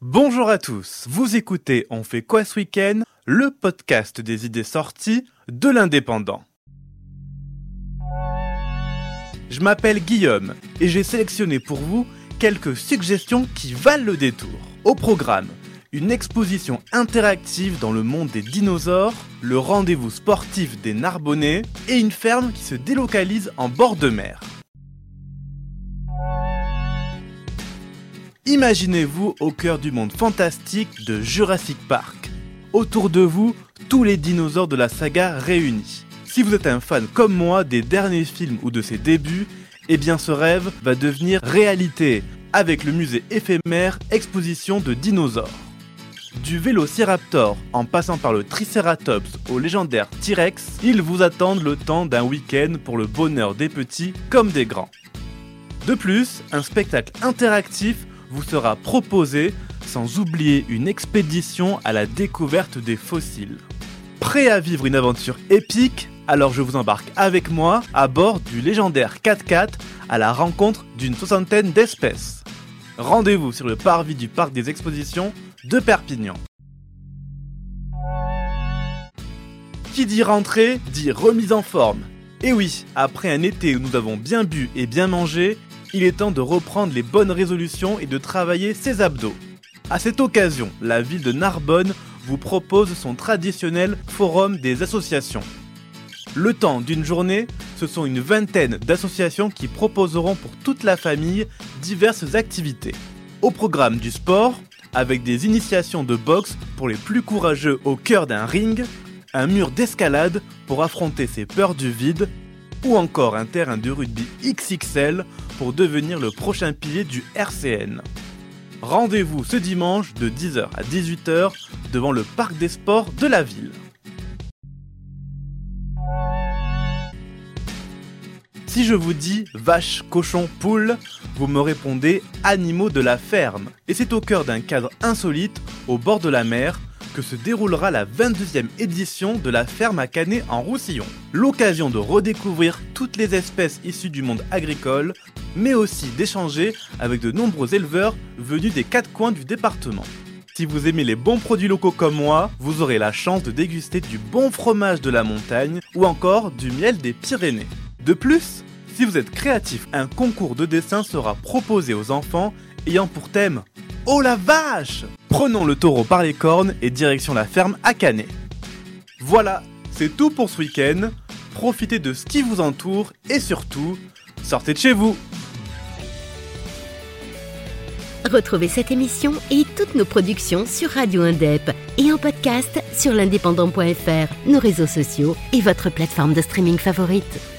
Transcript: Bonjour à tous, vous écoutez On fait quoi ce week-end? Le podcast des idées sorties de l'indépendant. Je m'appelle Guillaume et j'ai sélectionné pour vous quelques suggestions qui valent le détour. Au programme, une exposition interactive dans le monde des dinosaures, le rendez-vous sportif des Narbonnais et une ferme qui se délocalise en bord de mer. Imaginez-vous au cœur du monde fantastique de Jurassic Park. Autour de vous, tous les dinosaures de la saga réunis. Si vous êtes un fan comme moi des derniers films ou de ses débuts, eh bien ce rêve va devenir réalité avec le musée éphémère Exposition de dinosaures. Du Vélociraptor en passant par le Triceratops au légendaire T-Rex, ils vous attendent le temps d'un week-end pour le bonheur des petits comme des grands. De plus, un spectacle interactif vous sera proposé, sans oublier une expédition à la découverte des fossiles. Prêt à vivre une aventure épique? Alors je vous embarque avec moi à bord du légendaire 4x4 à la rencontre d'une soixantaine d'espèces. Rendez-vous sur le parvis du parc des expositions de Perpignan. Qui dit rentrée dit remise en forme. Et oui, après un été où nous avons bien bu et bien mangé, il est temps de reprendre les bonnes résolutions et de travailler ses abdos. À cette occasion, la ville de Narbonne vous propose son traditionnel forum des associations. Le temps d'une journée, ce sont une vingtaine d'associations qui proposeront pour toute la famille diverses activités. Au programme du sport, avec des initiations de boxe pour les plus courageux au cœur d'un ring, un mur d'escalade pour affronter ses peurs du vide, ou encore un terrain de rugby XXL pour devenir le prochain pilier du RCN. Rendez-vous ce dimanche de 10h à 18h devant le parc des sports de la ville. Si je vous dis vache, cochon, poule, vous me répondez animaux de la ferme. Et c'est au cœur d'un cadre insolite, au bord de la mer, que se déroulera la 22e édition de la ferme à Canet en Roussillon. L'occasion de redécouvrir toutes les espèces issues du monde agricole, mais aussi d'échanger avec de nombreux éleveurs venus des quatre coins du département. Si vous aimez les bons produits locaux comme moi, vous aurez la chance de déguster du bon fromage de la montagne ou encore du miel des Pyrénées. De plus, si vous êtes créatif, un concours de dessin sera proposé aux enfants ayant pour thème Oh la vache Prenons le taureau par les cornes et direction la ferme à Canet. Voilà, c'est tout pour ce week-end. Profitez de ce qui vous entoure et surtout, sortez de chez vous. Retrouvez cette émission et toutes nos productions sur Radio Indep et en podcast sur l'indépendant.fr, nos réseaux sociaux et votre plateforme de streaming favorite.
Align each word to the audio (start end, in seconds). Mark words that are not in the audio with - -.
Bonjour 0.00 0.48
à 0.48 0.58
tous, 0.58 1.06
vous 1.10 1.34
écoutez 1.34 1.84
On 1.90 2.04
fait 2.04 2.22
quoi 2.22 2.44
ce 2.44 2.60
week-end? 2.60 3.00
Le 3.26 3.50
podcast 3.50 4.20
des 4.20 4.46
idées 4.46 4.62
sorties 4.62 5.24
de 5.50 5.68
l'indépendant. 5.68 6.44
Je 9.50 9.58
m'appelle 9.58 9.98
Guillaume 9.98 10.54
et 10.80 10.86
j'ai 10.86 11.02
sélectionné 11.02 11.58
pour 11.58 11.78
vous 11.78 12.06
quelques 12.38 12.76
suggestions 12.76 13.48
qui 13.56 13.74
valent 13.74 14.04
le 14.04 14.16
détour. 14.16 14.60
Au 14.84 14.94
programme, 14.94 15.48
une 15.90 16.12
exposition 16.12 16.80
interactive 16.92 17.80
dans 17.80 17.90
le 17.90 18.04
monde 18.04 18.28
des 18.28 18.42
dinosaures, 18.42 19.14
le 19.42 19.58
rendez-vous 19.58 20.10
sportif 20.10 20.80
des 20.80 20.94
Narbonnais 20.94 21.62
et 21.88 21.98
une 21.98 22.12
ferme 22.12 22.52
qui 22.52 22.62
se 22.62 22.76
délocalise 22.76 23.50
en 23.56 23.68
bord 23.68 23.96
de 23.96 24.10
mer. 24.10 24.38
Imaginez-vous 28.48 29.34
au 29.40 29.50
cœur 29.50 29.78
du 29.78 29.92
monde 29.92 30.10
fantastique 30.10 31.04
de 31.04 31.20
Jurassic 31.20 31.76
Park. 31.86 32.30
Autour 32.72 33.10
de 33.10 33.20
vous, 33.20 33.54
tous 33.90 34.04
les 34.04 34.16
dinosaures 34.16 34.68
de 34.68 34.74
la 34.74 34.88
saga 34.88 35.36
réunis. 35.38 36.06
Si 36.24 36.42
vous 36.42 36.54
êtes 36.54 36.66
un 36.66 36.80
fan 36.80 37.06
comme 37.12 37.34
moi 37.34 37.62
des 37.62 37.82
derniers 37.82 38.24
films 38.24 38.56
ou 38.62 38.70
de 38.70 38.80
ses 38.80 38.96
débuts, 38.96 39.46
eh 39.90 39.98
bien 39.98 40.16
ce 40.16 40.32
rêve 40.32 40.72
va 40.82 40.94
devenir 40.94 41.42
réalité 41.42 42.22
avec 42.54 42.84
le 42.84 42.92
musée 42.92 43.22
éphémère 43.30 43.98
Exposition 44.10 44.80
de 44.80 44.94
dinosaures. 44.94 45.50
Du 46.42 46.58
Vélociraptor 46.58 47.58
en 47.74 47.84
passant 47.84 48.16
par 48.16 48.32
le 48.32 48.44
Triceratops 48.44 49.38
au 49.50 49.58
légendaire 49.58 50.08
T-Rex, 50.22 50.78
ils 50.82 51.02
vous 51.02 51.20
attendent 51.20 51.62
le 51.62 51.76
temps 51.76 52.06
d'un 52.06 52.22
week-end 52.22 52.76
pour 52.82 52.96
le 52.96 53.06
bonheur 53.06 53.54
des 53.54 53.68
petits 53.68 54.14
comme 54.30 54.50
des 54.50 54.64
grands. 54.64 54.90
De 55.86 55.94
plus, 55.94 56.42
un 56.52 56.62
spectacle 56.62 57.12
interactif 57.22 58.07
vous 58.30 58.42
sera 58.42 58.76
proposé, 58.76 59.54
sans 59.86 60.18
oublier 60.18 60.64
une 60.68 60.88
expédition 60.88 61.80
à 61.84 61.92
la 61.92 62.06
découverte 62.06 62.78
des 62.78 62.96
fossiles. 62.96 63.58
Prêt 64.20 64.48
à 64.48 64.60
vivre 64.60 64.86
une 64.86 64.96
aventure 64.96 65.38
épique? 65.50 66.08
Alors 66.26 66.52
je 66.52 66.60
vous 66.60 66.76
embarque 66.76 67.10
avec 67.16 67.50
moi 67.50 67.82
à 67.94 68.08
bord 68.08 68.40
du 68.40 68.60
légendaire 68.60 69.16
4x4 69.24 69.74
à 70.08 70.18
la 70.18 70.32
rencontre 70.32 70.84
d'une 70.98 71.14
soixantaine 71.14 71.72
d'espèces. 71.72 72.44
Rendez-vous 72.98 73.52
sur 73.52 73.66
le 73.66 73.76
parvis 73.76 74.14
du 74.14 74.28
parc 74.28 74.52
des 74.52 74.68
expositions 74.68 75.32
de 75.64 75.78
Perpignan. 75.78 76.34
Qui 79.94 80.04
dit 80.04 80.22
rentrée 80.22 80.80
dit 80.92 81.12
remise 81.12 81.52
en 81.52 81.62
forme. 81.62 82.02
Et 82.42 82.52
oui, 82.52 82.84
après 82.94 83.32
un 83.32 83.42
été 83.42 83.74
où 83.74 83.80
nous 83.80 83.96
avons 83.96 84.16
bien 84.16 84.44
bu 84.44 84.70
et 84.76 84.86
bien 84.86 85.08
mangé, 85.08 85.58
il 85.94 86.02
est 86.02 86.18
temps 86.18 86.30
de 86.30 86.40
reprendre 86.40 86.92
les 86.92 87.02
bonnes 87.02 87.30
résolutions 87.30 87.98
et 87.98 88.06
de 88.06 88.18
travailler 88.18 88.74
ses 88.74 89.00
abdos. 89.00 89.34
À 89.90 89.98
cette 89.98 90.20
occasion, 90.20 90.70
la 90.82 91.00
ville 91.00 91.22
de 91.22 91.32
Narbonne 91.32 91.94
vous 92.26 92.36
propose 92.36 92.92
son 92.94 93.14
traditionnel 93.14 93.96
forum 94.06 94.58
des 94.58 94.82
associations. 94.82 95.42
Le 96.34 96.52
temps 96.52 96.80
d'une 96.80 97.04
journée, 97.04 97.46
ce 97.76 97.86
sont 97.86 98.04
une 98.04 98.20
vingtaine 98.20 98.76
d'associations 98.76 99.48
qui 99.48 99.66
proposeront 99.66 100.34
pour 100.34 100.50
toute 100.62 100.82
la 100.82 100.96
famille 100.96 101.46
diverses 101.80 102.34
activités. 102.34 102.94
Au 103.40 103.50
programme 103.50 103.96
du 103.96 104.10
sport, 104.10 104.60
avec 104.94 105.22
des 105.22 105.46
initiations 105.46 106.04
de 106.04 106.16
boxe 106.16 106.58
pour 106.76 106.88
les 106.88 106.96
plus 106.96 107.22
courageux 107.22 107.80
au 107.84 107.96
cœur 107.96 108.26
d'un 108.26 108.44
ring, 108.44 108.84
un 109.32 109.46
mur 109.46 109.70
d'escalade 109.70 110.42
pour 110.66 110.82
affronter 110.82 111.26
ses 111.26 111.46
peurs 111.46 111.74
du 111.74 111.90
vide, 111.90 112.28
ou 112.84 112.96
encore 112.96 113.36
un 113.36 113.44
terrain 113.44 113.76
de 113.76 113.90
rugby 113.90 114.26
XXL 114.42 115.24
pour 115.58 115.72
devenir 115.72 116.18
le 116.18 116.30
prochain 116.30 116.72
pilier 116.72 117.04
du 117.04 117.24
RCN. 117.34 118.02
Rendez-vous 118.80 119.44
ce 119.44 119.56
dimanche 119.56 120.14
de 120.14 120.28
10h 120.28 120.68
à 120.76 120.82
18h 120.82 121.52
devant 121.92 122.12
le 122.12 122.22
parc 122.22 122.56
des 122.58 122.68
sports 122.68 123.12
de 123.12 123.26
la 123.26 123.42
ville. 123.42 123.72
Si 128.66 128.84
je 128.84 128.94
vous 128.94 129.14
dis 129.14 129.46
vache, 129.54 130.04
cochon, 130.08 130.48
poule, 130.60 130.96
vous 131.34 131.48
me 131.48 131.60
répondez 131.60 132.22
animaux 132.44 132.90
de 132.90 133.00
la 133.00 133.18
ferme. 133.18 133.70
Et 133.88 133.94
c'est 133.94 134.12
au 134.12 134.20
cœur 134.20 134.44
d'un 134.44 134.60
cadre 134.60 134.90
insolite, 135.02 135.60
au 135.88 135.98
bord 135.98 136.20
de 136.20 136.28
la 136.28 136.44
mer, 136.44 136.78
que 137.14 137.22
se 137.22 137.36
déroulera 137.36 137.90
la 137.90 138.04
22e 138.04 138.66
édition 138.78 139.34
de 139.34 139.50
la 139.50 139.66
ferme 139.66 139.98
à 139.98 140.06
Canet 140.06 140.44
en 140.48 140.62
Roussillon. 140.62 141.06
L'occasion 141.32 141.90
de 141.90 141.98
redécouvrir 141.98 142.78
toutes 142.94 143.16
les 143.16 143.34
espèces 143.34 143.80
issues 143.84 144.10
du 144.10 144.22
monde 144.22 144.44
agricole, 144.50 145.12
mais 145.56 145.74
aussi 145.74 146.06
d'échanger 146.16 146.74
avec 146.98 147.20
de 147.20 147.32
nombreux 147.32 147.74
éleveurs 147.74 148.16
venus 148.38 148.74
des 148.74 148.84
quatre 148.84 149.12
coins 149.12 149.32
du 149.32 149.44
département. 149.44 150.04
Si 150.54 150.64
vous 150.64 150.88
aimez 150.88 151.04
les 151.04 151.14
bons 151.14 151.38
produits 151.38 151.68
locaux 151.68 151.92
comme 151.92 152.14
moi, 152.14 152.50
vous 152.58 152.82
aurez 152.82 152.98
la 152.98 153.12
chance 153.12 153.42
de 153.42 153.52
déguster 153.52 154.00
du 154.00 154.18
bon 154.18 154.50
fromage 154.50 155.00
de 155.00 155.10
la 155.10 155.22
montagne 155.22 155.80
ou 155.94 156.04
encore 156.04 156.50
du 156.50 156.70
miel 156.72 156.98
des 156.98 157.12
Pyrénées. 157.12 157.66
De 158.04 158.12
plus, 158.12 158.64
si 158.94 159.04
vous 159.04 159.16
êtes 159.16 159.30
créatif, 159.30 159.86
un 159.92 160.08
concours 160.08 160.56
de 160.56 160.66
dessin 160.66 161.04
sera 161.04 161.36
proposé 161.36 161.94
aux 161.94 162.10
enfants 162.10 162.52
ayant 162.86 163.06
pour 163.06 163.28
thème 163.28 163.62
Oh 164.10 164.22
la 164.22 164.36
vache 164.36 165.04
Prenons 165.28 165.66
le 165.66 165.76
taureau 165.76 166.02
par 166.02 166.22
les 166.22 166.32
cornes 166.32 166.74
et 166.80 166.88
direction 166.88 167.34
la 167.34 167.44
ferme 167.44 167.76
à 167.82 167.92
Canet. 167.92 168.26
Voilà, 169.20 169.62
c'est 169.90 170.16
tout 170.16 170.30
pour 170.30 170.48
ce 170.48 170.60
week-end. 170.60 171.10
Profitez 171.52 171.98
de 171.98 172.14
ce 172.14 172.24
qui 172.24 172.40
vous 172.40 172.62
entoure 172.62 173.12
et 173.28 173.38
surtout, 173.38 173.98
sortez 174.42 174.72
de 174.72 174.78
chez 174.78 174.94
vous. 174.94 175.14
Retrouvez 178.32 178.68
cette 178.68 178.90
émission 178.90 179.34
et 179.50 179.64
toutes 179.76 179.94
nos 179.94 180.06
productions 180.06 180.64
sur 180.64 180.88
Radio 180.88 181.20
Indep 181.20 181.70
et 181.98 182.10
en 182.10 182.16
podcast 182.16 182.82
sur 182.94 183.12
l'indépendant.fr, 183.12 184.48
nos 184.48 184.58
réseaux 184.58 184.86
sociaux 184.86 185.36
et 185.52 185.60
votre 185.60 185.90
plateforme 185.90 186.32
de 186.32 186.40
streaming 186.40 186.78
favorite. 186.78 187.57